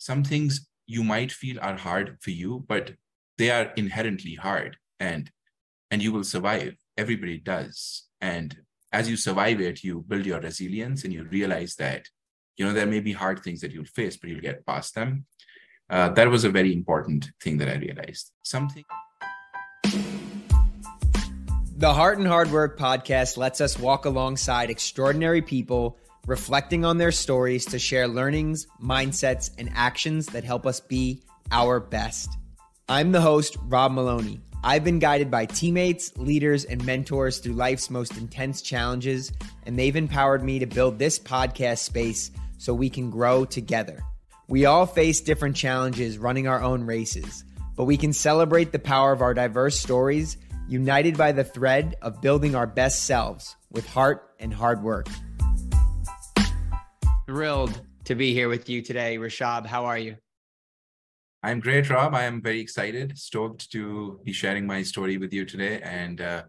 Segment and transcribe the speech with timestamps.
[0.00, 2.92] some things you might feel are hard for you, but
[3.36, 5.30] they are inherently hard and
[5.90, 6.74] and you will survive.
[6.96, 8.04] Everybody does.
[8.20, 8.56] And
[8.92, 12.06] as you survive it, you build your resilience and you realize that,
[12.56, 15.26] you know, there may be hard things that you'll face, but you'll get past them.
[15.90, 18.32] Uh, that was a very important thing that I realized.
[18.42, 18.84] Something.
[21.76, 27.12] The Heart and Hard Work podcast lets us walk alongside extraordinary people reflecting on their
[27.12, 32.30] stories to share learnings, mindsets, and actions that help us be our best.
[32.88, 34.40] I'm the host, Rob Maloney.
[34.62, 39.32] I've been guided by teammates, leaders, and mentors through life's most intense challenges,
[39.64, 44.04] and they've empowered me to build this podcast space so we can grow together.
[44.48, 47.44] We all face different challenges running our own races,
[47.74, 50.36] but we can celebrate the power of our diverse stories,
[50.68, 55.06] united by the thread of building our best selves with heart and hard work.
[57.30, 59.64] Thrilled to be here with you today, Rishabh.
[59.64, 60.16] How are you?
[61.44, 62.12] I'm great, Rob.
[62.12, 66.42] I am very excited, stoked to be sharing my story with you today and uh,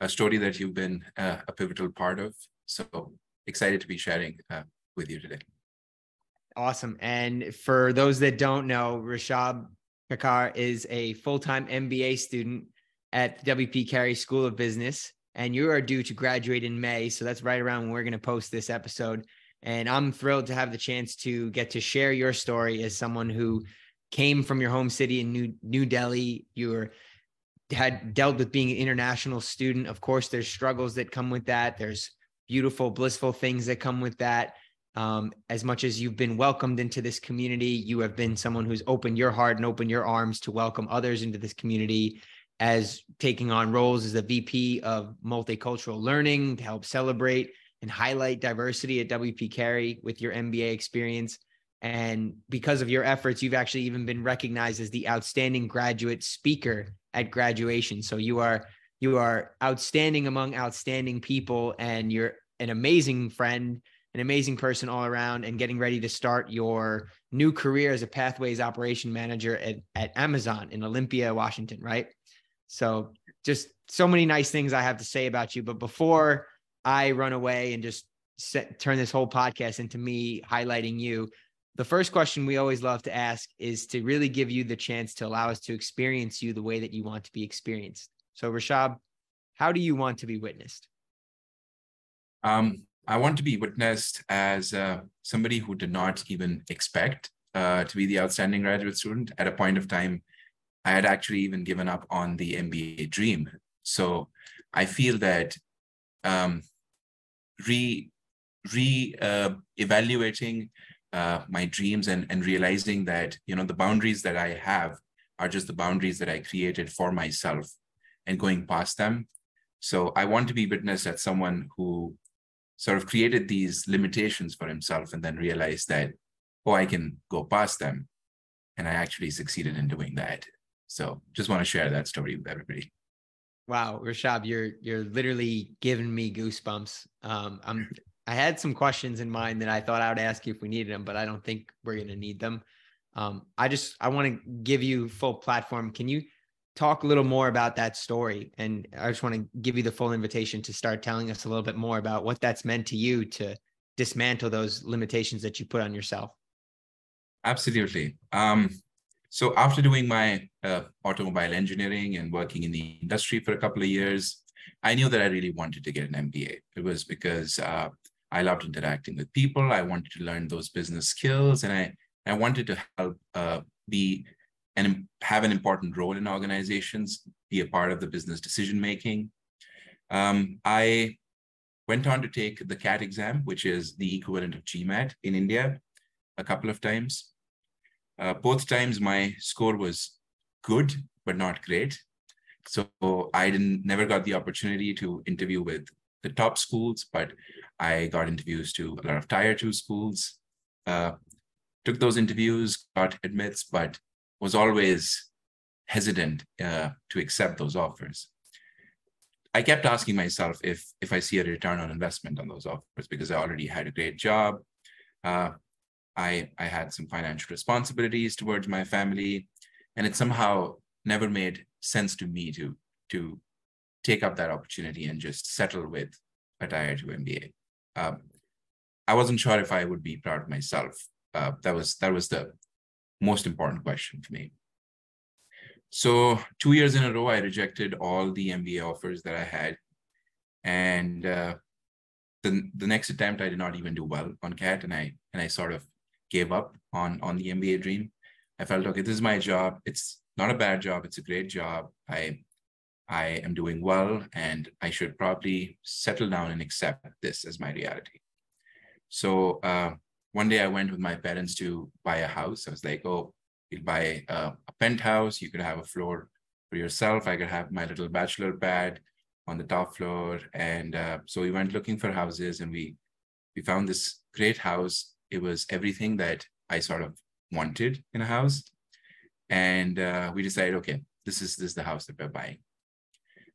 [0.00, 2.34] a story that you've been uh, a pivotal part of.
[2.64, 3.12] So
[3.46, 4.62] excited to be sharing uh,
[4.96, 5.40] with you today.
[6.56, 6.96] Awesome.
[7.00, 9.66] And for those that don't know, Rishabh
[10.10, 12.68] Kakkar is a full time MBA student
[13.12, 17.10] at the WP Carey School of Business, and you are due to graduate in May.
[17.10, 19.26] So that's right around when we're going to post this episode.
[19.62, 23.30] And I'm thrilled to have the chance to get to share your story as someone
[23.30, 23.64] who
[24.10, 26.46] came from your home city in New New Delhi.
[26.54, 26.88] You
[27.70, 29.86] had dealt with being an international student.
[29.86, 31.78] Of course, there's struggles that come with that.
[31.78, 32.10] There's
[32.48, 34.56] beautiful, blissful things that come with that.
[34.94, 38.82] Um, as much as you've been welcomed into this community, you have been someone who's
[38.86, 42.20] opened your heart and opened your arms to welcome others into this community
[42.60, 47.52] as taking on roles as a VP of multicultural learning to help celebrate
[47.82, 51.38] and highlight diversity at WP Carey with your MBA experience
[51.82, 56.86] and because of your efforts, you've actually even been recognized as the outstanding graduate speaker
[57.12, 58.02] at graduation.
[58.02, 58.66] So you are
[59.00, 63.82] you are outstanding among outstanding people, and you're an amazing friend,
[64.14, 68.06] an amazing person all around, and getting ready to start your new career as a
[68.06, 72.06] pathways operation manager at, at Amazon in Olympia, Washington, right?
[72.68, 73.12] So
[73.44, 75.64] just so many nice things I have to say about you.
[75.64, 76.46] But before
[76.84, 78.04] I run away and just
[78.38, 81.28] set, turn this whole podcast into me highlighting you,
[81.76, 85.14] the first question we always love to ask is to really give you the chance
[85.14, 88.10] to allow us to experience you the way that you want to be experienced.
[88.34, 88.96] So, Rishabh,
[89.54, 90.86] how do you want to be witnessed?
[92.42, 97.84] Um, I want to be witnessed as uh, somebody who did not even expect uh,
[97.84, 99.32] to be the outstanding graduate student.
[99.38, 100.22] At a point of time,
[100.84, 103.48] I had actually even given up on the MBA dream.
[103.82, 104.28] So
[104.74, 105.56] I feel that
[106.24, 106.62] um,
[107.66, 108.10] re
[108.74, 110.70] re uh, evaluating
[111.12, 114.98] uh, my dreams and and realizing that you know the boundaries that I have
[115.38, 117.70] are just the boundaries that I created for myself
[118.26, 119.28] and going past them.
[119.80, 122.14] So I want to be witnessed as someone who
[122.76, 126.12] sort of created these limitations for himself and then realized that
[126.64, 128.08] oh I can go past them
[128.76, 130.46] and I actually succeeded in doing that.
[130.86, 132.92] So just want to share that story with everybody.
[133.68, 137.06] Wow, Rishabh, you're you're literally giving me goosebumps.
[137.22, 137.88] Um, I'm
[138.26, 140.68] I had some questions in mind that I thought I would ask you if we
[140.68, 142.62] needed them, but I don't think we're going to need them.
[143.14, 145.90] Um, I just I want to give you full platform.
[145.90, 146.22] Can you
[146.76, 148.52] talk a little more about that story?
[148.58, 151.48] And I just want to give you the full invitation to start telling us a
[151.48, 153.56] little bit more about what that's meant to you to
[153.96, 156.30] dismantle those limitations that you put on yourself.
[157.44, 158.16] Absolutely.
[158.32, 158.70] Um,
[159.32, 163.80] so after doing my uh, automobile engineering and working in the industry for a couple
[163.80, 164.42] of years,
[164.82, 166.58] I knew that I really wanted to get an MBA.
[166.76, 167.88] It was because uh,
[168.30, 169.72] I loved interacting with people.
[169.72, 171.94] I wanted to learn those business skills, and I
[172.26, 174.26] I wanted to help uh, be
[174.76, 179.30] and have an important role in organizations, be a part of the business decision making.
[180.10, 181.16] Um, I
[181.88, 185.80] went on to take the CAT exam, which is the equivalent of GMAT in India,
[186.36, 187.31] a couple of times.
[188.18, 190.12] Uh, both times my score was
[190.62, 190.94] good,
[191.24, 192.00] but not great.
[192.68, 192.88] So
[193.34, 195.86] I didn't never got the opportunity to interview with
[196.22, 197.32] the top schools, but
[197.78, 200.38] I got interviews to a lot of tier two schools.
[200.86, 201.12] Uh,
[201.84, 203.98] took those interviews, got admits, but
[204.40, 205.30] was always
[205.86, 208.28] hesitant uh, to accept those offers.
[209.54, 213.08] I kept asking myself if if I see a return on investment on those offers
[213.08, 214.60] because I already had a great job.
[215.22, 215.50] Uh,
[216.16, 219.48] I I had some financial responsibilities towards my family,
[219.96, 222.76] and it somehow never made sense to me to
[223.10, 223.40] to
[224.04, 226.10] take up that opportunity and just settle with
[226.60, 227.52] a tier two MBA.
[227.96, 228.18] Um,
[229.06, 230.94] I wasn't sure if I would be proud of myself.
[231.34, 232.52] Uh, that was that was the
[233.20, 234.52] most important question for me.
[235.94, 239.76] So two years in a row, I rejected all the MBA offers that I had.
[240.64, 241.56] And uh,
[242.42, 245.42] the, the next attempt, I did not even do well on CAT and I, and
[245.42, 245.84] I sort of
[246.32, 248.10] gave up on, on the MBA dream.
[248.58, 249.78] I felt, okay, this is my job.
[249.84, 251.04] It's not a bad job.
[251.04, 251.88] It's a great job.
[252.08, 252.40] I,
[253.08, 257.72] I am doing well and I should probably settle down and accept this as my
[257.72, 258.18] reality.
[259.08, 259.94] So uh,
[260.32, 262.66] one day I went with my parents to buy a house.
[262.66, 263.34] I was like, oh,
[263.70, 265.42] we'll buy a, a penthouse.
[265.42, 266.28] You could have a floor
[266.70, 267.28] for yourself.
[267.28, 269.00] I could have my little bachelor pad
[269.46, 270.40] on the top floor.
[270.54, 272.96] And uh, so we went looking for houses and we
[273.54, 275.11] we found this great house.
[275.32, 277.16] It was everything that I sort of
[277.50, 278.62] wanted in a house.
[279.50, 282.58] And uh, we decided, okay, this is this is the house that we're buying.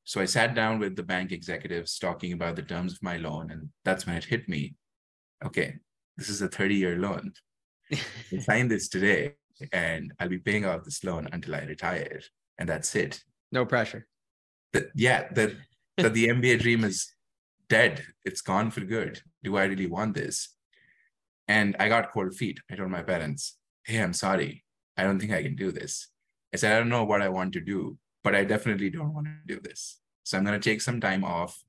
[0.04, 3.52] So I sat down with the bank executives talking about the terms of my loan,
[3.52, 4.76] and that's when it hit me.
[5.46, 5.76] Okay,
[6.18, 7.34] this is a 30 year loan.
[7.92, 9.36] I signed this today
[9.72, 12.22] and I'll be paying off this loan until I retire.
[12.58, 13.24] And that's it.
[13.52, 14.08] No pressure.
[14.74, 15.54] The, yeah, that
[15.98, 17.12] that the MBA dream is
[17.70, 18.04] dead.
[18.26, 19.22] It's gone for good.
[19.44, 20.50] Do I really want this?
[21.48, 22.60] And I got cold feet.
[22.70, 24.64] I told my parents, hey, I'm sorry.
[24.98, 26.10] I don't think I can do this.
[26.54, 29.28] I said, I don't know what I want to do, but I definitely don't want
[29.28, 30.00] to do this.
[30.24, 31.64] So I'm going to take some time off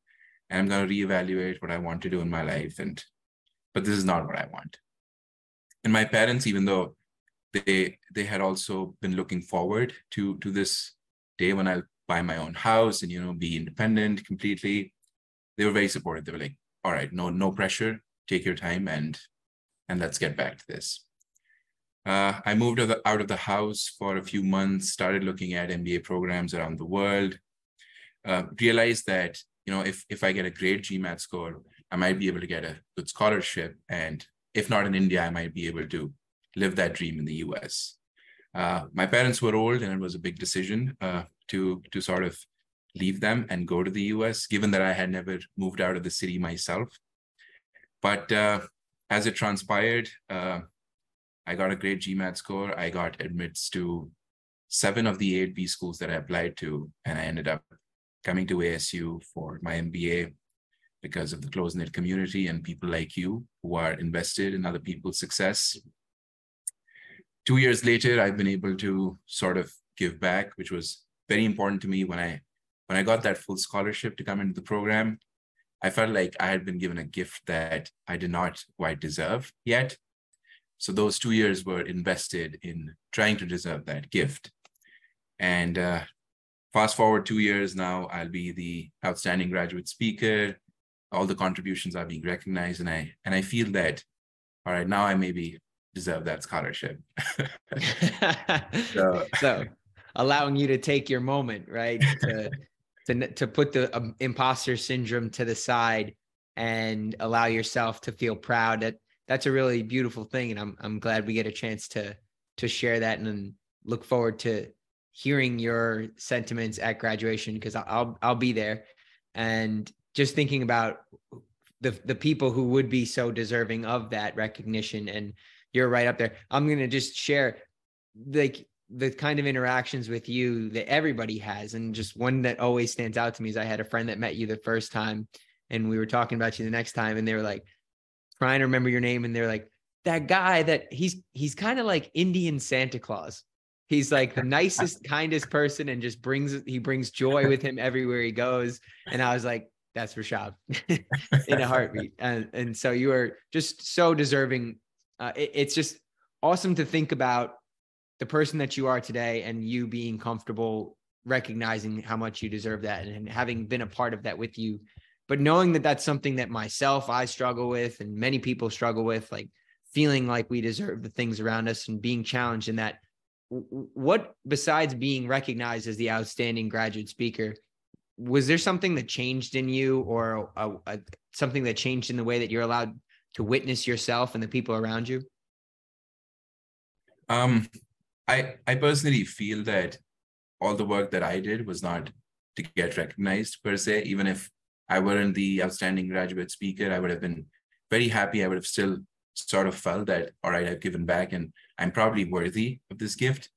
[0.50, 2.78] and I'm going to reevaluate what I want to do in my life.
[2.78, 3.02] And
[3.74, 4.78] but this is not what I want.
[5.84, 6.96] And my parents, even though
[7.52, 10.92] they they had also been looking forward to to this
[11.38, 14.92] day when I'll buy my own house and you know be independent completely,
[15.56, 16.24] they were very supportive.
[16.24, 19.18] They were like, "All right, no no pressure, take your time and
[19.88, 21.04] and let's get back to this."
[22.06, 26.04] Uh, I moved out of the house for a few months, started looking at MBA
[26.04, 27.38] programs around the world,
[28.26, 32.18] uh, realized that you know if if I get a great GMAT score, I might
[32.18, 33.76] be able to get a good scholarship.
[33.88, 34.24] And
[34.54, 36.12] if not in India, I might be able to
[36.56, 37.96] live that dream in the US.
[38.54, 42.24] Uh, my parents were old and it was a big decision uh, to, to sort
[42.24, 42.36] of
[42.94, 46.02] leave them and go to the US, given that I had never moved out of
[46.02, 46.88] the city myself.
[48.02, 48.60] But uh,
[49.10, 50.60] as it transpired, uh,
[51.46, 52.78] I got a great GMAT score.
[52.78, 54.10] I got admits to
[54.68, 57.62] seven of the eight B schools that I applied to, and I ended up
[58.24, 60.34] coming to ASU for my MBA
[61.02, 64.78] because of the close knit community and people like you who are invested in other
[64.78, 65.78] people's success.
[67.46, 71.80] Two years later, I've been able to sort of give back, which was very important
[71.82, 72.40] to me when I
[72.86, 75.18] when I got that full scholarship to come into the program.
[75.82, 79.52] I felt like I had been given a gift that I did not quite deserve
[79.64, 79.96] yet.
[80.78, 84.50] So those two years were invested in trying to deserve that gift.
[85.38, 86.00] And uh,
[86.72, 90.56] fast forward two years now, I'll be the outstanding graduate speaker
[91.12, 94.02] all the contributions are being recognized and i and i feel that
[94.66, 95.58] all right now i maybe
[95.94, 97.00] deserve that scholarship
[98.92, 99.26] so.
[99.38, 99.64] so.
[100.16, 102.50] allowing you to take your moment right to
[103.08, 106.14] to, to put the um, imposter syndrome to the side
[106.56, 108.82] and allow yourself to feel proud.
[108.82, 108.96] That
[109.26, 112.16] that's a really beautiful thing and i'm i'm glad we get a chance to
[112.56, 113.52] to share that and
[113.84, 114.66] look forward to
[115.18, 118.84] hearing your sentiments at graduation because I'll I'll be there.
[119.34, 121.00] And just thinking about
[121.80, 125.32] the the people who would be so deserving of that recognition and
[125.72, 126.34] you're right up there.
[126.52, 127.58] I'm going to just share
[128.26, 132.90] like the kind of interactions with you that everybody has and just one that always
[132.90, 135.28] stands out to me is i had a friend that met you the first time
[135.70, 137.64] and we were talking about you the next time and they were like
[138.38, 139.70] trying to remember your name and they're like
[140.04, 143.44] that guy that he's he's kind of like indian santa claus
[143.88, 148.22] he's like the nicest kindest person and just brings he brings joy with him everywhere
[148.22, 148.80] he goes
[149.10, 149.68] and i was like
[149.98, 150.54] that's Rishabh
[150.88, 152.12] in a heartbeat.
[152.18, 154.78] And, and so you are just so deserving.
[155.18, 155.98] Uh, it, it's just
[156.42, 157.54] awesome to think about
[158.20, 162.82] the person that you are today and you being comfortable recognizing how much you deserve
[162.82, 164.80] that and, and having been a part of that with you.
[165.28, 169.30] But knowing that that's something that myself, I struggle with and many people struggle with,
[169.30, 169.48] like
[169.92, 172.96] feeling like we deserve the things around us and being challenged in that.
[173.50, 177.54] What, besides being recognized as the outstanding graduate speaker,
[178.16, 180.98] was there something that changed in you or a, a,
[181.32, 182.98] something that changed in the way that you're allowed
[183.34, 185.22] to witness yourself and the people around you
[187.28, 187.66] um
[188.28, 189.98] i i personally feel that
[190.60, 192.10] all the work that i did was not
[192.56, 194.50] to get recognized per se even if
[194.88, 197.46] i weren't the outstanding graduate speaker i would have been
[197.90, 198.98] very happy i would have still
[199.34, 203.14] sort of felt that all right i've given back and i'm probably worthy of this
[203.14, 203.50] gift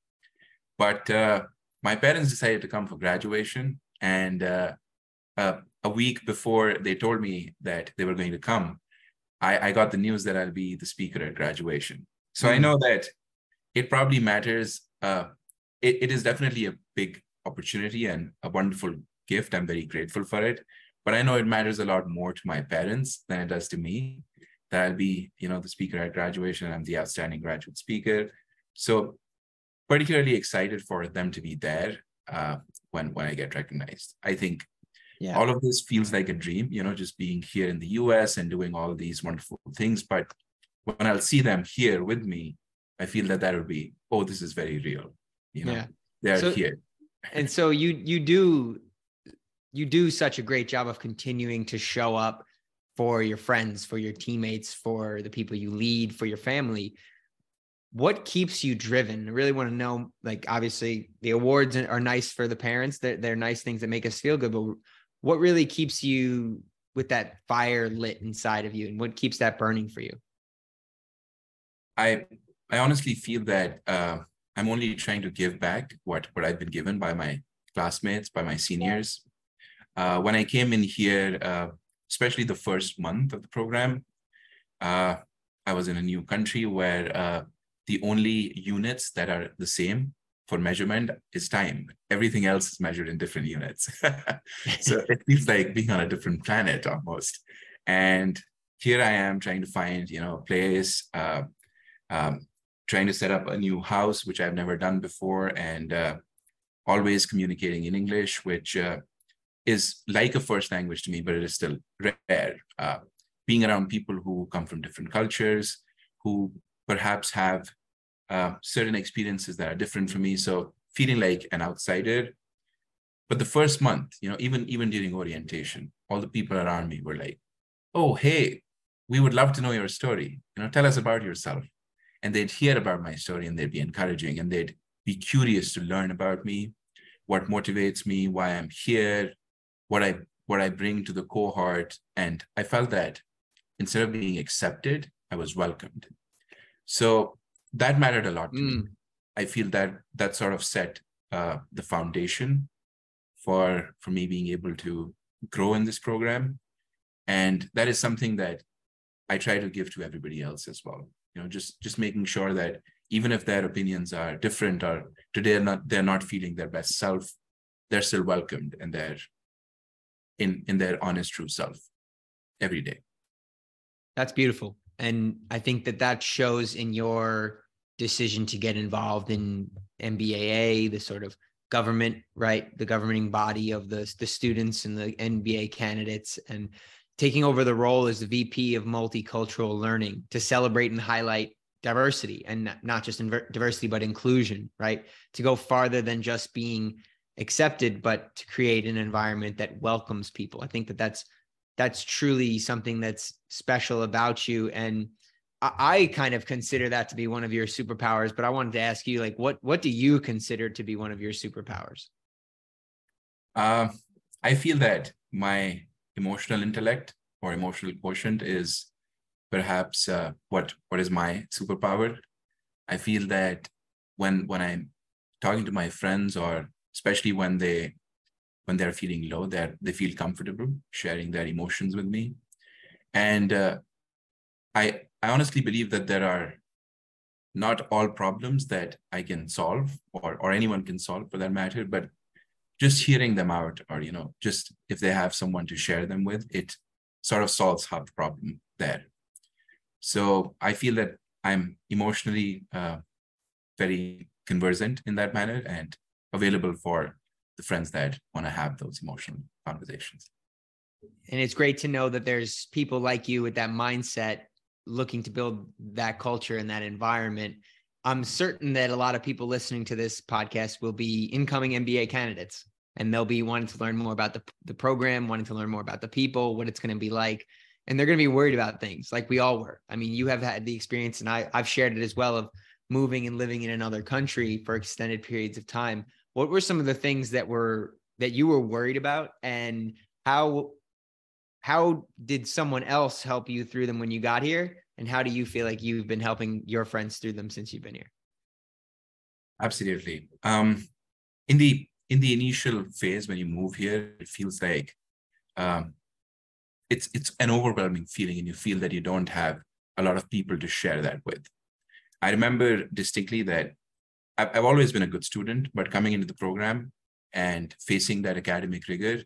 [0.78, 1.42] but uh,
[1.82, 4.72] my parents decided to come for graduation and uh,
[5.36, 8.80] uh, a week before they told me that they were going to come,
[9.40, 12.06] I, I got the news that I'll be the speaker at graduation.
[12.34, 12.54] So mm-hmm.
[12.54, 13.08] I know that
[13.74, 14.82] it probably matters.
[15.00, 15.24] Uh,
[15.80, 18.94] it, it is definitely a big opportunity and a wonderful
[19.28, 19.54] gift.
[19.54, 20.64] I'm very grateful for it.
[21.04, 23.76] But I know it matters a lot more to my parents than it does to
[23.76, 24.22] me.
[24.70, 26.72] That I'll be, you know, the speaker at graduation.
[26.72, 28.30] I'm the outstanding graduate speaker.
[28.74, 29.16] So
[29.88, 31.98] particularly excited for them to be there
[32.30, 32.56] uh,
[32.92, 34.14] when when I get recognized.
[34.22, 34.64] I think
[35.20, 35.36] yeah.
[35.36, 38.38] all of this feels like a dream, you know, just being here in the US
[38.38, 40.02] and doing all these wonderful things.
[40.02, 40.26] But
[40.84, 42.56] when I'll see them here with me,
[42.98, 45.14] I feel that that will be, oh, this is very real.
[45.52, 45.86] You know, yeah.
[46.22, 46.78] they're so, here.
[47.32, 48.80] and so you you do
[49.72, 52.44] you do such a great job of continuing to show up
[52.96, 56.94] for your friends, for your teammates, for the people you lead, for your family
[57.92, 59.28] what keeps you driven?
[59.28, 62.98] I really want to know, like, obviously the awards are nice for the parents.
[62.98, 64.74] They're, they're nice things that make us feel good, but
[65.20, 66.62] what really keeps you
[66.94, 70.16] with that fire lit inside of you and what keeps that burning for you?
[71.96, 72.24] I,
[72.72, 74.18] I honestly feel that uh,
[74.56, 77.42] I'm only trying to give back what, what I've been given by my
[77.74, 79.20] classmates, by my seniors.
[79.94, 81.68] Uh, when I came in here, uh,
[82.10, 84.06] especially the first month of the program,
[84.80, 85.16] uh,
[85.66, 87.42] I was in a new country where uh,
[87.86, 90.14] the only units that are the same
[90.48, 91.88] for measurement is time.
[92.10, 93.88] Everything else is measured in different units.
[94.80, 97.38] so it feels like being on a different planet almost.
[97.86, 98.40] And
[98.78, 101.42] here I am trying to find, you know, a place, uh,
[102.10, 102.46] um,
[102.86, 106.16] trying to set up a new house, which I've never done before, and uh,
[106.86, 108.98] always communicating in English, which uh,
[109.66, 112.56] is like a first language to me, but it is still rare.
[112.78, 112.98] Uh,
[113.46, 115.78] being around people who come from different cultures,
[116.22, 116.52] who
[116.86, 117.70] perhaps have
[118.30, 120.36] uh, certain experiences that are different from me.
[120.36, 122.30] So feeling like an outsider.
[123.28, 127.00] But the first month, you know, even even during orientation, all the people around me
[127.02, 127.38] were like,
[127.94, 128.62] "Oh, hey,
[129.08, 130.40] we would love to know your story.
[130.56, 131.64] You know, tell us about yourself."
[132.22, 135.80] And they'd hear about my story and they'd be encouraging and they'd be curious to
[135.80, 136.72] learn about me,
[137.26, 139.32] what motivates me, why I'm here,
[139.88, 141.98] what I what I bring to the cohort.
[142.16, 143.20] And I felt that
[143.78, 146.06] instead of being accepted, I was welcomed.
[146.86, 147.38] So
[147.72, 148.82] that mattered a lot to mm.
[148.84, 148.88] me.
[149.36, 151.00] I feel that that sort of set
[151.32, 152.68] uh, the foundation
[153.44, 155.14] for for me being able to
[155.50, 156.58] grow in this program,
[157.26, 158.62] and that is something that
[159.28, 161.08] I try to give to everybody else as well.
[161.34, 165.52] You know, just just making sure that even if their opinions are different or today
[165.52, 167.32] they're not they're not feeling their best self,
[167.90, 169.18] they're still welcomed and they're
[170.38, 171.78] in in their honest true self
[172.60, 173.00] every day.
[174.16, 174.76] That's beautiful.
[174.98, 177.64] And I think that that shows in your
[177.98, 179.70] decision to get involved in
[180.00, 181.36] MBAA, the sort of
[181.70, 182.76] government, right?
[182.76, 186.68] The governing body of the, the students and the MBA candidates, and
[187.18, 192.44] taking over the role as the VP of multicultural learning to celebrate and highlight diversity
[192.46, 193.18] and not just
[193.52, 195.04] diversity, but inclusion, right?
[195.34, 196.98] To go farther than just being
[197.38, 200.62] accepted, but to create an environment that welcomes people.
[200.62, 201.24] I think that that's
[201.76, 205.08] that's truly something that's special about you and
[205.64, 208.80] I, kind of consider that to be one of your superpowers but i wanted to
[208.80, 212.08] ask you like what what do you consider to be one of your superpowers
[213.54, 213.88] uh,
[214.42, 215.82] i feel that my
[216.16, 218.86] emotional intellect or emotional quotient is
[219.50, 222.16] perhaps uh, what what is my superpower
[222.88, 223.68] i feel that
[224.16, 224.90] when when i'm
[225.40, 227.94] talking to my friends or especially when they
[228.66, 232.34] when they're feeling low, that they feel comfortable sharing their emotions with me.
[233.12, 233.78] And uh,
[234.74, 236.54] I I honestly believe that there are
[237.54, 241.84] not all problems that I can solve or or anyone can solve for that matter,
[241.84, 242.08] but
[242.80, 246.24] just hearing them out or you know just if they have someone to share them
[246.24, 246.76] with, it
[247.22, 249.06] sort of solves half the problem there.
[250.00, 251.12] So I feel that
[251.44, 252.98] I'm emotionally uh,
[253.78, 255.96] very conversant in that manner and
[256.32, 257.16] available for
[257.56, 260.30] the friends that want to have those emotional conversations.
[261.30, 264.40] And it's great to know that there's people like you with that mindset
[264.86, 267.56] looking to build that culture and that environment.
[268.04, 272.08] I'm certain that a lot of people listening to this podcast will be incoming MBA
[272.08, 272.64] candidates
[272.96, 275.80] and they'll be wanting to learn more about the, the program, wanting to learn more
[275.80, 277.46] about the people, what it's going to be like.
[277.86, 279.80] And they're going to be worried about things like we all were.
[279.88, 282.48] I mean, you have had the experience, and I, I've shared it as well of
[282.90, 286.04] moving and living in another country for extended periods of time
[286.34, 289.94] what were some of the things that were that you were worried about and
[290.26, 290.70] how
[291.60, 295.30] how did someone else help you through them when you got here and how do
[295.30, 298.10] you feel like you've been helping your friends through them since you've been here?
[299.60, 300.28] Absolutely.
[300.42, 300.86] Um
[301.48, 304.94] in the in the initial phase when you move here it feels like
[305.56, 305.94] um
[306.90, 309.60] it's it's an overwhelming feeling and you feel that you don't have
[309.96, 311.46] a lot of people to share that with.
[312.20, 313.72] I remember distinctly that
[314.38, 316.92] I've, I've always been a good student, but coming into the program
[317.32, 319.22] and facing that academic rigor,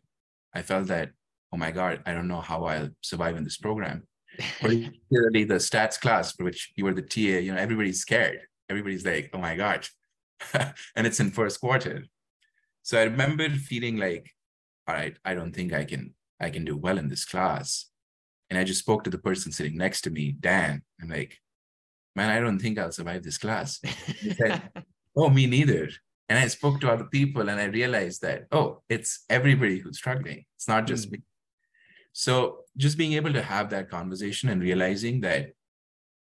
[0.55, 1.11] I felt that,
[1.53, 4.07] oh my God, I don't know how I'll survive in this program.
[4.61, 8.41] Particularly the stats class, for which you were the TA, you know, everybody's scared.
[8.69, 9.87] Everybody's like, oh my God.
[10.55, 12.05] and it's in first quarter.
[12.83, 14.31] So I remember feeling like,
[14.87, 17.87] all right, I don't think I can I can do well in this class.
[18.51, 20.83] And I just spoke to the person sitting next to me, Dan.
[21.01, 21.39] I'm like,
[22.15, 23.81] man, I don't think I'll survive this class.
[24.21, 24.71] He said,
[25.17, 25.89] oh, me neither.
[26.29, 30.45] And I spoke to other people and I realized that, oh, it's everybody who's struggling.
[30.57, 31.13] It's not just mm.
[31.13, 31.19] me.
[32.19, 35.51] So just being able to have that conversation and realizing that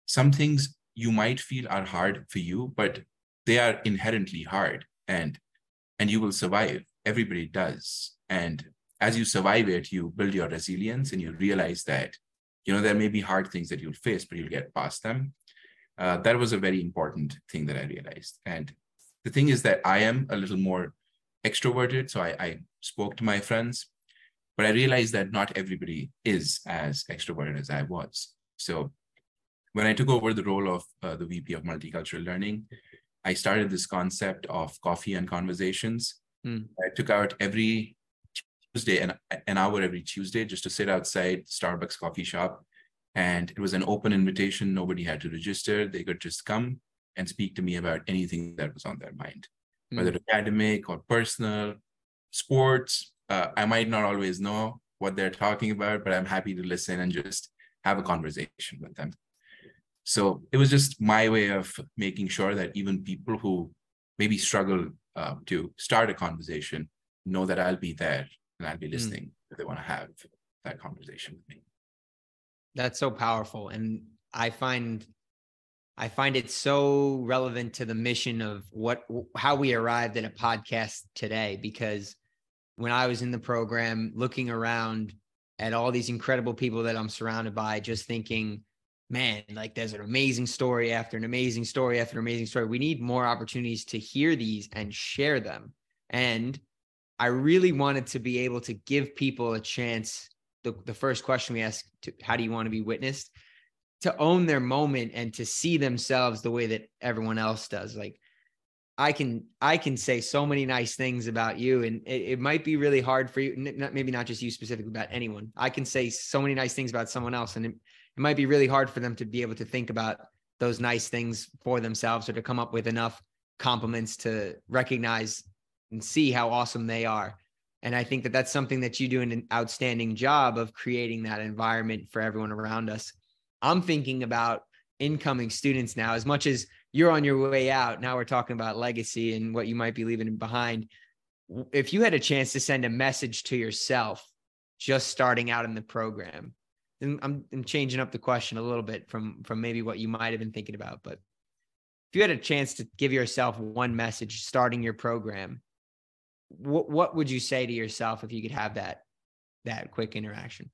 [0.06, 3.00] some things you might feel are hard for you, but
[3.48, 5.40] they are inherently hard and
[5.98, 6.84] and you will survive.
[7.04, 8.16] Everybody does.
[8.30, 8.64] And
[9.00, 12.16] as you survive it, you build your resilience and you realize that,
[12.64, 15.34] you know, there may be hard things that you'll face, but you'll get past them.
[15.98, 18.38] Uh, that was a very important thing that I realized.
[18.46, 18.72] And
[19.24, 20.94] the thing is that I am a little more
[21.44, 22.12] extroverted.
[22.12, 23.88] So I, I spoke to my friends,
[24.62, 28.36] but I realized that not everybody is as extroverted as I was.
[28.58, 28.92] So
[29.74, 32.68] when I took over the role of uh, the VP of Multicultural Learning,
[33.26, 36.20] I started this concept of coffee and conversations.
[36.46, 36.66] Mm.
[36.80, 37.96] I took out every
[38.76, 39.16] Tuesday, and
[39.48, 42.64] an hour every Tuesday, just to sit outside Starbucks coffee shop.
[43.16, 44.76] And it was an open invitation.
[44.76, 45.88] Nobody had to register.
[45.88, 46.82] They could just come
[47.16, 49.48] and speak to me about anything that was on their mind,
[49.92, 49.98] mm.
[49.98, 51.74] whether academic or personal,
[52.30, 53.12] sports.
[53.32, 57.00] Uh, I might not always know what they're talking about, but I'm happy to listen
[57.00, 57.50] and just
[57.86, 59.12] have a conversation with them.
[60.04, 63.72] So it was just my way of making sure that even people who
[64.20, 66.90] maybe struggle uh, to start a conversation
[67.26, 68.28] know that I'll be there
[68.60, 68.94] and I'll be hmm.
[68.94, 69.52] listening mm.
[69.52, 70.10] if they want to have
[70.66, 71.64] that conversation with me.
[72.76, 73.70] That's so powerful.
[73.70, 75.06] And I find
[75.98, 79.04] I find it so relevant to the mission of what
[79.36, 82.16] how we arrived at a podcast today because
[82.82, 85.14] when I was in the program looking around
[85.60, 88.64] at all these incredible people that I'm surrounded by just thinking
[89.10, 92.80] man like there's an amazing story after an amazing story after an amazing story we
[92.80, 95.74] need more opportunities to hear these and share them
[96.10, 96.60] and
[97.22, 100.28] I really wanted to be able to give people a chance.
[100.64, 103.30] The, the first question we ask, to, how do you want to be witnessed?
[104.02, 107.96] To own their moment and to see themselves the way that everyone else does.
[107.96, 108.20] Like
[109.02, 112.64] I can, I can say so many nice things about you, and it, it might
[112.64, 113.56] be really hard for you.
[113.58, 115.52] Maybe not just you specifically, about anyone.
[115.58, 118.46] I can say so many nice things about someone else, and it, it might be
[118.46, 120.18] really hard for them to be able to think about
[120.60, 123.20] those nice things for themselves or to come up with enough
[123.58, 125.44] compliments to recognize
[125.92, 127.40] and see how awesome they are.
[127.82, 131.42] And I think that that's something that you do an outstanding job of creating that
[131.42, 133.14] environment for everyone around us.
[133.64, 134.62] I'm thinking about
[135.00, 138.02] incoming students now, as much as you're on your way out.
[138.02, 140.88] Now we're talking about legacy and what you might be leaving behind.
[141.72, 144.26] If you had a chance to send a message to yourself
[144.80, 146.54] just starting out in the program,
[147.00, 150.08] then I'm, I'm changing up the question a little bit from from maybe what you
[150.08, 151.02] might have been thinking about.
[151.04, 151.20] But
[152.12, 155.62] if you had a chance to give yourself one message starting your program,
[156.50, 159.04] what what would you say to yourself if you could have that
[159.66, 160.70] that quick interaction?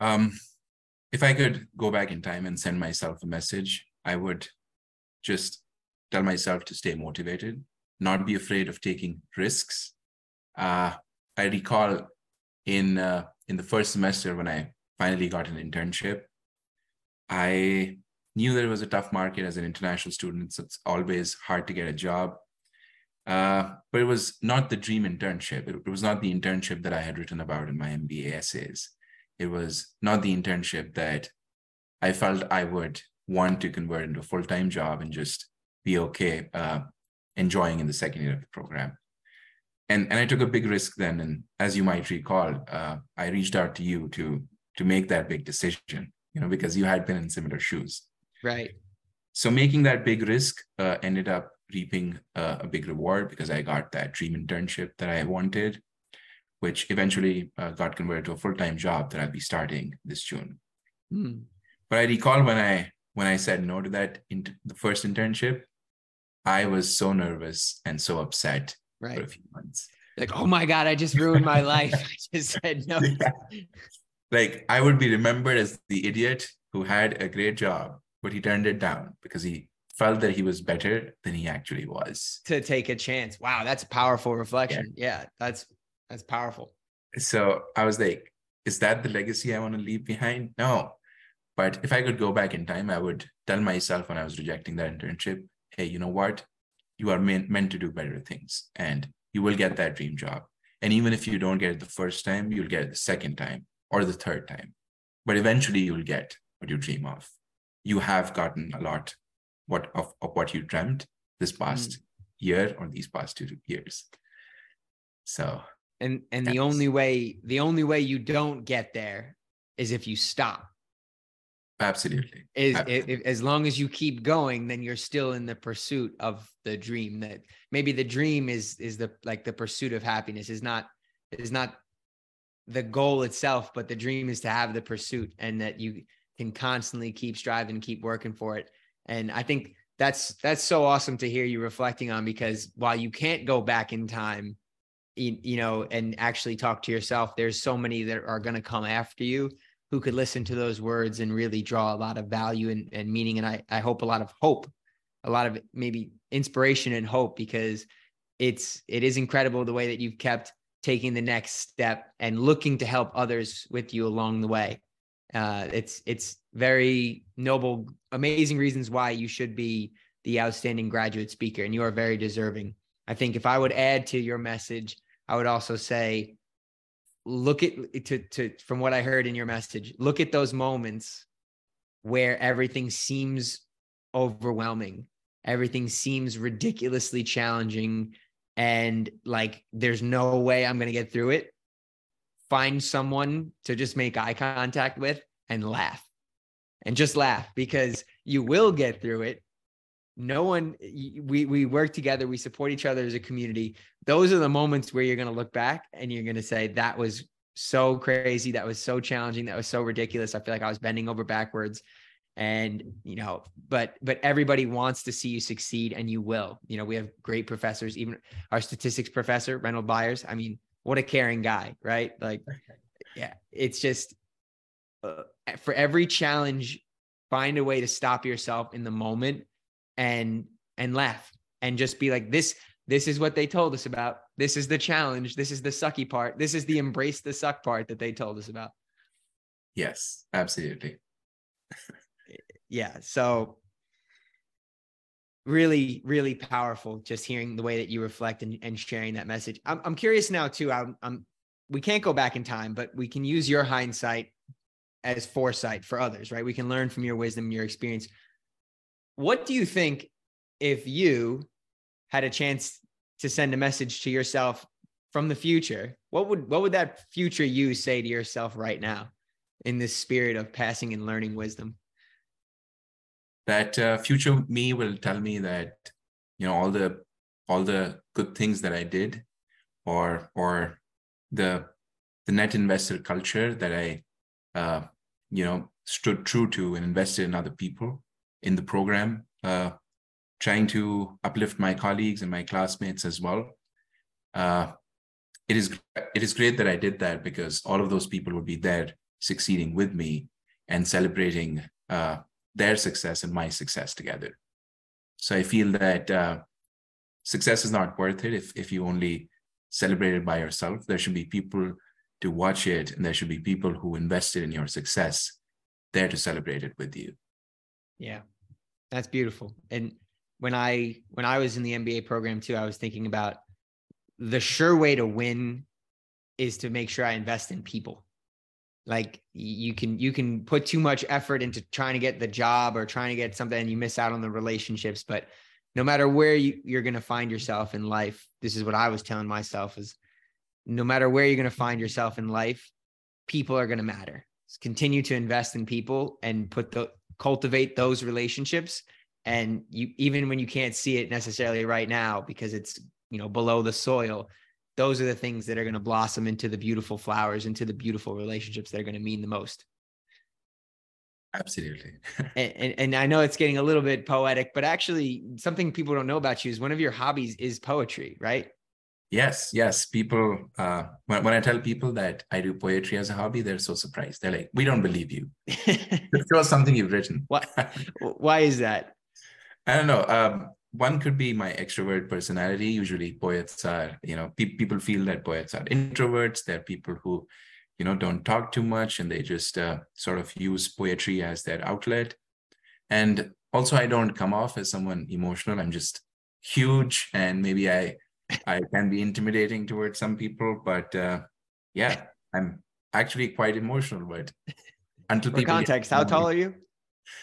[0.00, 0.32] Um,
[1.12, 4.48] if I could go back in time and send myself a message, I would
[5.24, 5.62] just
[6.12, 7.64] tell myself to stay motivated,
[8.00, 9.92] not be afraid of taking risks.
[10.56, 10.92] Uh,
[11.36, 12.06] I recall
[12.64, 16.22] in uh, in the first semester when I finally got an internship,
[17.28, 17.98] I
[18.36, 20.52] knew that it was a tough market as an international student.
[20.52, 22.36] So it's always hard to get a job.
[23.26, 25.68] Uh, but it was not the dream internship.
[25.68, 28.90] It, it, was not the internship that I had written about in my MBA essays.
[29.40, 31.30] It was not the internship that
[32.00, 35.46] I felt I would want to convert into a full time job and just
[35.84, 36.80] be okay uh,
[37.36, 38.96] enjoying in the second year of the program.
[39.88, 41.20] And, and I took a big risk then.
[41.20, 44.42] And as you might recall, uh, I reached out to you to
[44.76, 48.02] to make that big decision, you know, because you had been in similar shoes.
[48.44, 48.72] Right.
[49.32, 53.62] So making that big risk uh, ended up reaping uh, a big reward because I
[53.62, 55.80] got that dream internship that I wanted,
[56.60, 60.22] which eventually uh, got converted to a full time job that I'll be starting this
[60.22, 60.58] June.
[61.12, 61.44] Mm.
[61.88, 65.62] But I recall when I when I said no to that in the first internship,
[66.44, 69.16] I was so nervous and so upset right.
[69.16, 69.88] for a few months.
[70.18, 71.94] Like, oh my God, I just ruined my life.
[71.94, 73.00] I just said no.
[73.00, 73.30] Yeah.
[74.30, 78.40] Like I would be remembered as the idiot who had a great job, but he
[78.42, 82.42] turned it down because he felt that he was better than he actually was.
[82.44, 83.40] To take a chance.
[83.40, 84.92] Wow, that's a powerful reflection.
[84.94, 85.64] Yeah, yeah that's
[86.10, 86.74] that's powerful.
[87.16, 88.30] So I was like,
[88.66, 90.50] is that the legacy I want to leave behind?
[90.58, 90.95] No.
[91.56, 94.38] But if I could go back in time, I would tell myself when I was
[94.38, 96.44] rejecting that internship, hey, you know what?
[96.98, 100.42] You are meant, meant to do better things and you will get that dream job.
[100.82, 103.36] And even if you don't get it the first time, you'll get it the second
[103.36, 104.74] time or the third time.
[105.24, 107.28] But eventually you'll get what you dream of.
[107.84, 109.14] You have gotten a lot
[109.66, 111.06] what of, of what you dreamt
[111.40, 111.98] this past mm.
[112.38, 114.04] year or these past two years.
[115.24, 115.60] So
[116.00, 119.36] and and the only way the only way you don't get there
[119.76, 120.68] is if you stop
[121.80, 122.44] absolutely.
[122.54, 126.48] Is If, as long as you keep going then you're still in the pursuit of
[126.64, 130.62] the dream that maybe the dream is is the like the pursuit of happiness is
[130.62, 130.86] not
[131.30, 131.76] is not
[132.68, 136.02] the goal itself but the dream is to have the pursuit and that you
[136.38, 138.70] can constantly keep striving keep working for it.
[139.06, 143.10] And i think that's that's so awesome to hear you reflecting on because while you
[143.10, 144.56] can't go back in time
[145.14, 148.60] you, you know and actually talk to yourself there's so many that are going to
[148.62, 149.50] come after you
[149.90, 153.10] who could listen to those words and really draw a lot of value and, and
[153.10, 153.38] meaning.
[153.38, 154.66] And I, I hope a lot of hope
[155.26, 157.84] a lot of maybe inspiration and hope because
[158.38, 162.78] it's it is incredible the way that you've kept taking the next step and looking
[162.78, 164.80] to help others with you along the way.
[165.34, 169.92] Uh, it's it's very noble amazing reasons why you should be
[170.24, 172.74] the outstanding graduate speaker and you are very deserving.
[173.08, 174.96] I think if i would add to your message
[175.28, 176.36] i would also say
[177.26, 181.26] look at to to from what I heard in your message, look at those moments
[182.02, 183.60] where everything seems
[184.14, 185.06] overwhelming,
[185.44, 188.14] everything seems ridiculously challenging,
[188.56, 191.52] and like there's no way I'm gonna get through it.
[192.48, 196.02] Find someone to just make eye contact with and laugh.
[196.82, 199.42] And just laugh because you will get through it
[200.16, 203.76] no one we we work together we support each other as a community.
[204.06, 206.68] Those are the moments where you're going to look back and you're going to say
[206.68, 207.24] that was
[207.54, 208.52] so crazy.
[208.52, 209.46] That was so challenging.
[209.46, 210.34] That was so ridiculous.
[210.34, 211.82] I feel like i was bending over backwards.
[212.38, 216.60] And you know but but everybody wants to see you succeed and you will.
[216.66, 218.18] You know we have great professors even
[218.52, 220.24] our statistics professor Reynold byers.
[220.26, 222.12] I mean what a caring guy right?
[222.20, 222.42] Like
[223.14, 224.14] yeah it's just
[225.02, 225.22] uh,
[225.62, 226.80] for every challenge
[227.30, 229.44] find a way to stop yourself in the moment
[229.96, 230.44] and
[230.76, 231.30] and laugh
[231.62, 232.54] and just be like this
[232.88, 234.18] this is what they told us about.
[234.36, 235.34] This is the challenge.
[235.34, 236.38] This is the sucky part.
[236.38, 238.70] This is the embrace the suck part that they told us about.
[239.74, 240.98] Yes absolutely.
[242.68, 243.58] Yeah so
[245.44, 249.60] really really powerful just hearing the way that you reflect and, and sharing that message.
[249.64, 251.24] I'm, I'm curious now too I'm, I'm
[251.70, 254.32] we can't go back in time but we can use your hindsight
[255.04, 256.44] as foresight for others right?
[256.44, 258.08] We can learn from your wisdom your experience
[259.16, 260.08] what do you think
[260.60, 261.42] if you
[262.08, 262.80] had a chance
[263.18, 264.64] to send a message to yourself
[265.12, 265.96] from the future?
[266.10, 269.08] What would what would that future you say to yourself right now
[269.64, 271.76] in this spirit of passing and learning wisdom?
[273.46, 275.74] That uh, future me will tell me that
[276.38, 277.00] you know all the
[277.48, 279.22] all the good things that I did,
[279.86, 280.78] or or
[281.32, 281.66] the
[282.26, 284.02] the net investor culture that I
[284.54, 284.82] uh,
[285.30, 288.02] you know stood true to and invested in other people
[288.46, 289.70] in the program, uh,
[290.38, 293.40] trying to uplift my colleagues and my classmates as well.
[294.32, 294.66] Uh,
[295.48, 295.78] it is
[296.14, 298.88] it is great that I did that because all of those people would be there
[299.18, 300.28] succeeding with me
[300.68, 302.16] and celebrating uh,
[302.54, 304.38] their success and my success together.
[305.16, 306.38] So I feel that uh,
[307.22, 309.28] success is not worth it if if you only
[309.70, 310.86] celebrate it by yourself.
[310.86, 311.72] There should be people
[312.22, 315.16] to watch it, and there should be people who invested in your success
[315.92, 317.14] there to celebrate it with you.
[317.98, 318.22] Yeah,
[318.90, 319.54] that's beautiful.
[319.70, 319.92] And
[320.38, 323.36] when I when I was in the MBA program too, I was thinking about
[324.18, 325.64] the sure way to win
[326.38, 328.04] is to make sure I invest in people.
[328.86, 332.76] Like you can you can put too much effort into trying to get the job
[332.76, 335.04] or trying to get something and you miss out on the relationships.
[335.06, 335.28] But
[335.74, 338.88] no matter where you, you're going to find yourself in life, this is what I
[338.88, 339.96] was telling myself is
[340.64, 342.70] no matter where you're going to find yourself in life,
[343.26, 344.24] people are going to matter.
[344.48, 348.82] Just continue to invest in people and put the cultivate those relationships.
[349.24, 352.78] And you even when you can't see it necessarily right now because it's
[353.10, 354.28] you know below the soil
[354.76, 357.72] those are the things that are going to blossom into the beautiful flowers into the
[357.72, 359.64] beautiful relationships that are going to mean the most.
[361.34, 361.92] Absolutely.
[362.36, 365.94] And, and, and i know it's getting a little bit poetic but actually something people
[365.94, 368.48] don't know about you is one of your hobbies is poetry right
[369.10, 369.86] Yes, yes.
[369.86, 373.58] People, uh, when, when I tell people that I do poetry as a hobby, they're
[373.58, 374.20] so surprised.
[374.20, 375.30] They're like, we don't believe you.
[375.48, 377.24] Show us something you've written.
[377.28, 377.44] Why,
[378.00, 378.94] why is that?
[379.66, 380.04] I don't know.
[380.08, 382.66] Um, one could be my extrovert personality.
[382.66, 386.44] Usually, poets are, you know, pe- people feel that poets are introverts.
[386.44, 387.26] They're people who
[387.78, 391.42] you know don't talk too much and they just uh, sort of use poetry as
[391.42, 392.14] their outlet
[392.90, 396.00] and also i don't come off as someone emotional i'm just
[396.40, 397.94] huge and maybe i
[398.46, 401.20] i can be intimidating towards some people but uh,
[401.74, 402.62] yeah i'm
[402.92, 404.32] actually quite emotional but
[405.10, 406.54] until For people context how tall are you?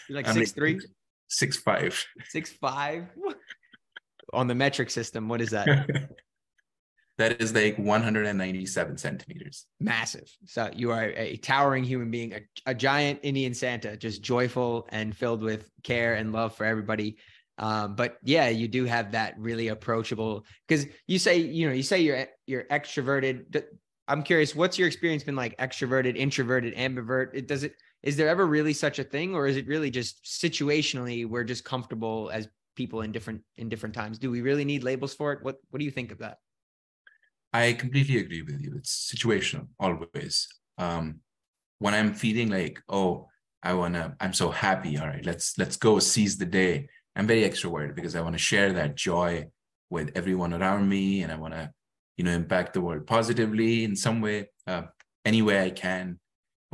[0.08, 0.80] You're like I'm six like three?
[1.28, 2.04] six five.
[2.28, 3.06] Six five?
[4.32, 5.86] On the metric system what is that?
[7.16, 9.66] That is like 197 centimeters.
[9.78, 10.28] Massive.
[10.46, 15.16] So you are a towering human being a, a giant indian santa just joyful and
[15.16, 17.18] filled with care and love for everybody
[17.58, 21.82] um, but yeah you do have that really approachable because you say you know you
[21.82, 23.64] say you're you're extroverted
[24.08, 27.30] i'm curious what's your experience been like extroverted introverted ambivert?
[27.32, 30.24] It does it is there ever really such a thing or is it really just
[30.24, 34.18] situationally we're just comfortable as people in different in different times?
[34.18, 35.38] Do we really need labels for it?
[35.42, 36.38] What what do you think of that?
[37.52, 38.74] I completely agree with you.
[38.76, 40.48] It's situational always.
[40.76, 41.20] Um
[41.78, 43.28] when i'm feeling like oh
[43.62, 47.26] i want to i'm so happy all right let's let's go seize the day i'm
[47.26, 49.44] very extroverted because i want to share that joy
[49.90, 51.70] with everyone around me and i want to
[52.16, 54.82] you know impact the world positively in some way uh,
[55.24, 56.18] any way i can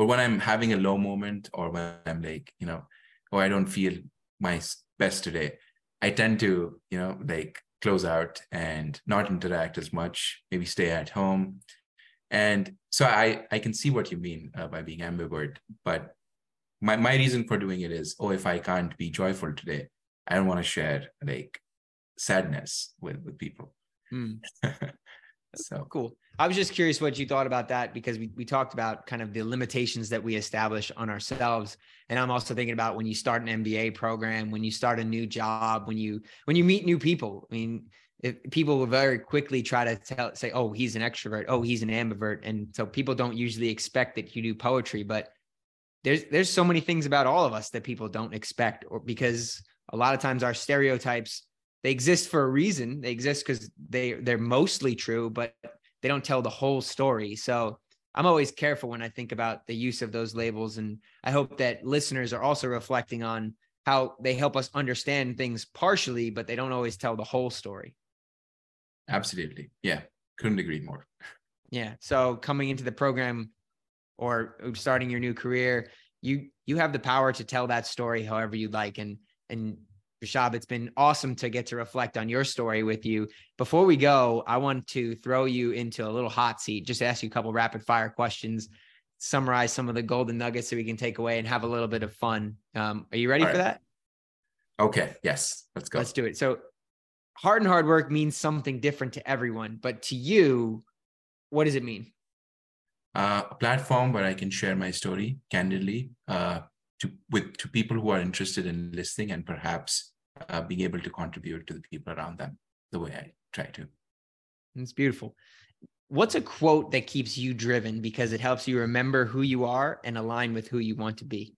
[0.00, 2.85] but when I'm having a low moment or when I'm like, you know,
[3.33, 3.98] oh, I don't feel
[4.40, 4.59] my
[4.98, 5.59] best today,
[6.00, 10.88] I tend to, you know, like close out and not interact as much, maybe stay
[10.88, 11.61] at home.
[12.31, 16.14] And so I, I can see what you mean uh, by being ambivert, but
[16.81, 19.88] my, my reason for doing it is, oh, if I can't be joyful today,
[20.31, 21.61] I don't want to share like
[22.16, 23.75] sadness with, with people.
[24.12, 24.38] Mm.
[25.57, 26.12] so cool.
[26.38, 29.21] I was just curious what you thought about that because we, we talked about kind
[29.21, 31.77] of the limitations that we establish on ourselves.
[32.09, 35.05] And I'm also thinking about when you start an MBA program, when you start a
[35.05, 37.49] new job, when you when you meet new people.
[37.51, 37.87] I mean,
[38.23, 41.83] if people will very quickly try to tell say, oh, he's an extrovert, oh, he's
[41.83, 42.40] an ambivert.
[42.45, 45.29] And so people don't usually expect that you do poetry, but
[46.05, 49.62] there's there's so many things about all of us that people don't expect, or because
[49.90, 51.46] a lot of times our stereotypes
[51.83, 53.00] they exist for a reason.
[53.00, 55.55] They exist because they they're mostly true, but
[56.03, 57.37] they don't tell the whole story.
[57.37, 57.79] So
[58.14, 60.79] I'm always careful when I think about the use of those labels.
[60.79, 63.55] And I hope that listeners are also reflecting on
[63.87, 67.94] how they help us understand things partially, but they don't always tell the whole story.
[69.09, 69.70] Absolutely.
[69.83, 70.03] Yeah.
[70.38, 71.07] Couldn't agree more.
[71.70, 71.94] Yeah.
[72.00, 73.50] So coming into the program
[74.18, 75.88] or starting your new career,
[76.20, 78.98] you you have the power to tell that story however you'd like.
[78.98, 79.18] And
[79.50, 79.76] and
[80.24, 83.26] Rishabh, it's been awesome to get to reflect on your story with you.
[83.56, 87.22] Before we go, I want to throw you into a little hot seat, just ask
[87.22, 88.68] you a couple rapid fire questions,
[89.18, 91.88] summarize some of the golden nuggets that we can take away and have a little
[91.88, 92.56] bit of fun.
[92.74, 93.80] Um, are you ready for that?
[94.78, 95.14] Okay.
[95.22, 95.66] Yes.
[95.74, 95.98] Let's go.
[95.98, 96.36] Let's do it.
[96.36, 96.58] So,
[97.34, 100.84] heart and hard work means something different to everyone, but to you,
[101.48, 102.12] what does it mean?
[103.14, 106.60] Uh, a platform where I can share my story candidly, uh,
[107.00, 110.12] to with to people who are interested in listening and perhaps
[110.48, 112.58] uh, being able to contribute to the people around them
[112.92, 113.86] the way I try to.
[114.76, 115.34] It's beautiful.
[116.08, 120.00] What's a quote that keeps you driven because it helps you remember who you are
[120.04, 121.54] and align with who you want to be?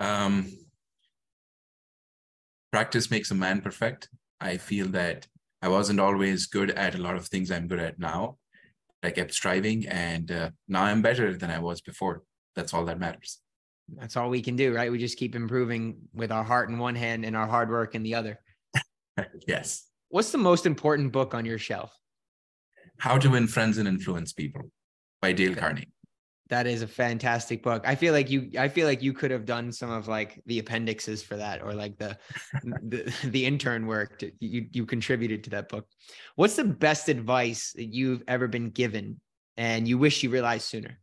[0.00, 0.52] Um,
[2.72, 4.08] practice makes a man perfect.
[4.40, 5.28] I feel that
[5.62, 8.38] I wasn't always good at a lot of things I'm good at now.
[9.04, 12.22] I kept striving, and uh, now I'm better than I was before.
[12.56, 13.40] That's all that matters
[13.88, 14.90] that's all we can do, right?
[14.90, 18.02] We just keep improving with our heart in one hand and our hard work in
[18.02, 18.38] the other.
[19.46, 19.86] yes.
[20.08, 21.92] What's the most important book on your shelf?
[22.98, 24.62] How to Win Friends and Influence People
[25.20, 25.88] by Dale Carnegie.
[26.50, 27.82] That is a fantastic book.
[27.86, 30.58] I feel like you I feel like you could have done some of like the
[30.58, 32.18] appendixes for that or like the
[32.62, 35.86] the, the intern work to, you you contributed to that book.
[36.36, 39.18] What's the best advice that you've ever been given
[39.56, 40.98] and you wish you realized sooner?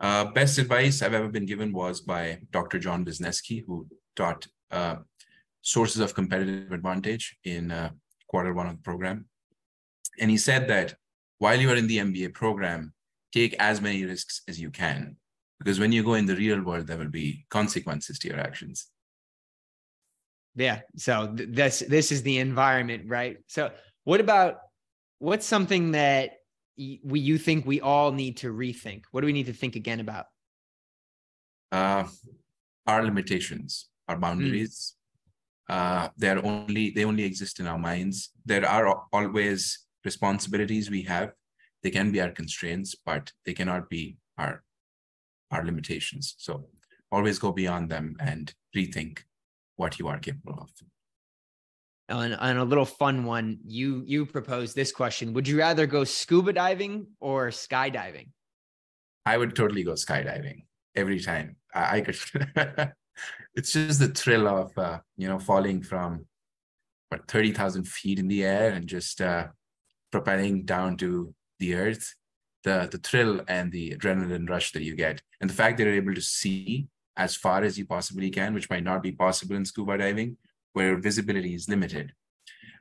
[0.00, 2.78] Uh, best advice I've ever been given was by Dr.
[2.78, 3.86] John Wisniewski, who
[4.16, 4.96] taught uh,
[5.60, 7.90] sources of competitive advantage in uh,
[8.26, 9.26] quarter one of the program.
[10.18, 10.94] And he said that
[11.38, 12.94] while you are in the MBA program,
[13.32, 15.16] take as many risks as you can,
[15.58, 18.88] because when you go in the real world, there will be consequences to your actions.
[20.56, 20.80] Yeah.
[20.96, 23.38] So th- this this is the environment, right?
[23.46, 23.70] So
[24.04, 24.56] what about
[25.18, 26.39] what's something that
[27.04, 29.02] we you think we all need to rethink?
[29.10, 30.26] What do we need to think again about?
[31.70, 32.04] Uh,
[32.86, 34.94] our limitations, our boundaries.
[35.70, 35.74] Mm.
[35.74, 38.30] Uh, they're only they only exist in our minds.
[38.44, 41.32] There are always responsibilities we have.
[41.82, 44.62] They can be our constraints, but they cannot be our
[45.50, 46.34] our limitations.
[46.38, 46.66] So
[47.12, 49.20] always go beyond them and rethink
[49.76, 50.70] what you are capable of
[52.10, 56.04] on, on a little fun one, you you proposed this question: Would you rather go
[56.04, 58.28] scuba diving or skydiving?
[59.26, 61.56] I would totally go skydiving every time.
[61.74, 62.18] I, I could.
[63.54, 66.26] it's just the thrill of uh, you know falling from
[67.08, 69.48] what thirty thousand feet in the air and just uh,
[70.10, 72.14] propelling down to the earth.
[72.64, 75.94] The the thrill and the adrenaline rush that you get, and the fact that you're
[75.94, 79.64] able to see as far as you possibly can, which might not be possible in
[79.64, 80.36] scuba diving,
[80.72, 82.12] where visibility is limited.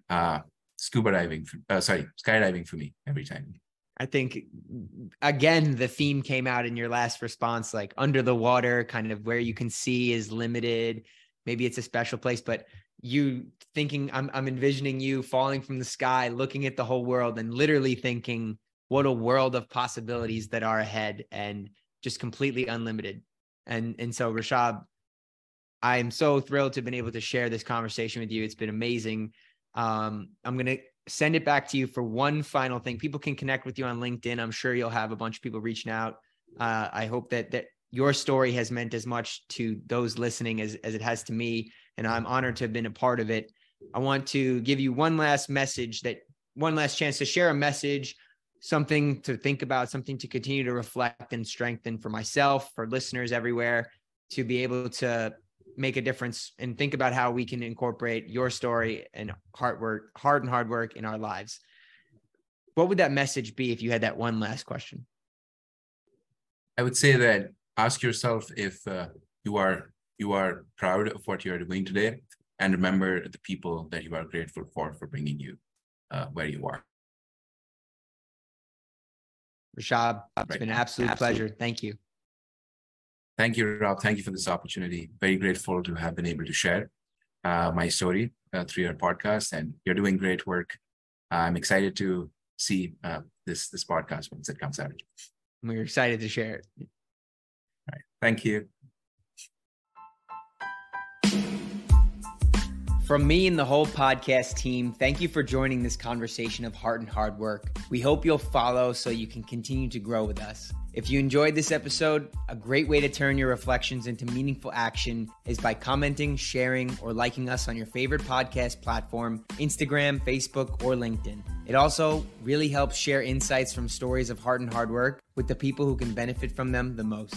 [0.10, 0.40] Uh,
[0.78, 3.54] scuba diving, uh, sorry, skydiving for me every time.
[4.00, 4.46] I think
[5.22, 9.26] again the theme came out in your last response, like under the water, kind of
[9.26, 11.04] where you can see is limited.
[11.46, 12.66] Maybe it's a special place, but
[13.02, 17.40] you thinking I'm I'm envisioning you falling from the sky, looking at the whole world,
[17.40, 21.70] and literally thinking, what a world of possibilities that are ahead, and
[22.02, 23.22] just completely unlimited.
[23.68, 24.82] And and so Rishabh,
[25.82, 28.44] I'm so thrilled to have been able to share this conversation with you.
[28.44, 29.34] It's been amazing.
[29.76, 32.98] Um, I'm gonna send it back to you for one final thing.
[32.98, 34.40] People can connect with you on LinkedIn.
[34.40, 36.18] I'm sure you'll have a bunch of people reaching out.
[36.60, 40.76] Uh, I hope that that your story has meant as much to those listening as,
[40.76, 41.72] as it has to me.
[41.98, 43.52] And I'm honored to have been a part of it.
[43.94, 46.20] I want to give you one last message that
[46.54, 48.16] one last chance to share a message,
[48.60, 53.32] something to think about, something to continue to reflect and strengthen for myself, for listeners
[53.32, 53.90] everywhere,
[54.32, 55.34] to be able to
[55.78, 60.12] make a difference and think about how we can incorporate your story and hard work,
[60.18, 61.60] heart and hard work in our lives.
[62.76, 65.06] What would that message be if you had that one last question?
[66.78, 69.08] I would say that ask yourself if uh,
[69.44, 72.22] you are you are proud of what you are doing today,
[72.60, 75.58] and remember the people that you are grateful for for bringing you
[76.12, 76.84] uh, where you are.
[79.80, 80.60] Rishabh, it's right.
[80.60, 81.40] been an absolute Absolutely.
[81.40, 81.56] pleasure.
[81.58, 81.96] Thank you.
[83.40, 84.02] Thank you, Rob.
[84.02, 85.12] Thank you for this opportunity.
[85.22, 86.90] Very grateful to have been able to share
[87.46, 90.78] uh, my story uh, through your podcast, and you're doing great work.
[91.32, 94.92] I'm excited to see uh, this this podcast once it comes out.
[95.64, 96.68] We're excited to share it.
[96.82, 96.88] All
[97.94, 98.02] right.
[98.22, 98.68] Thank you.
[103.10, 107.00] From me and the whole podcast team, thank you for joining this conversation of heart
[107.00, 107.76] and hard work.
[107.90, 110.72] We hope you'll follow so you can continue to grow with us.
[110.94, 115.28] If you enjoyed this episode, a great way to turn your reflections into meaningful action
[115.48, 120.94] is by commenting, sharing, or liking us on your favorite podcast platform Instagram, Facebook, or
[120.94, 121.42] LinkedIn.
[121.66, 125.56] It also really helps share insights from stories of heart and hard work with the
[125.56, 127.34] people who can benefit from them the most.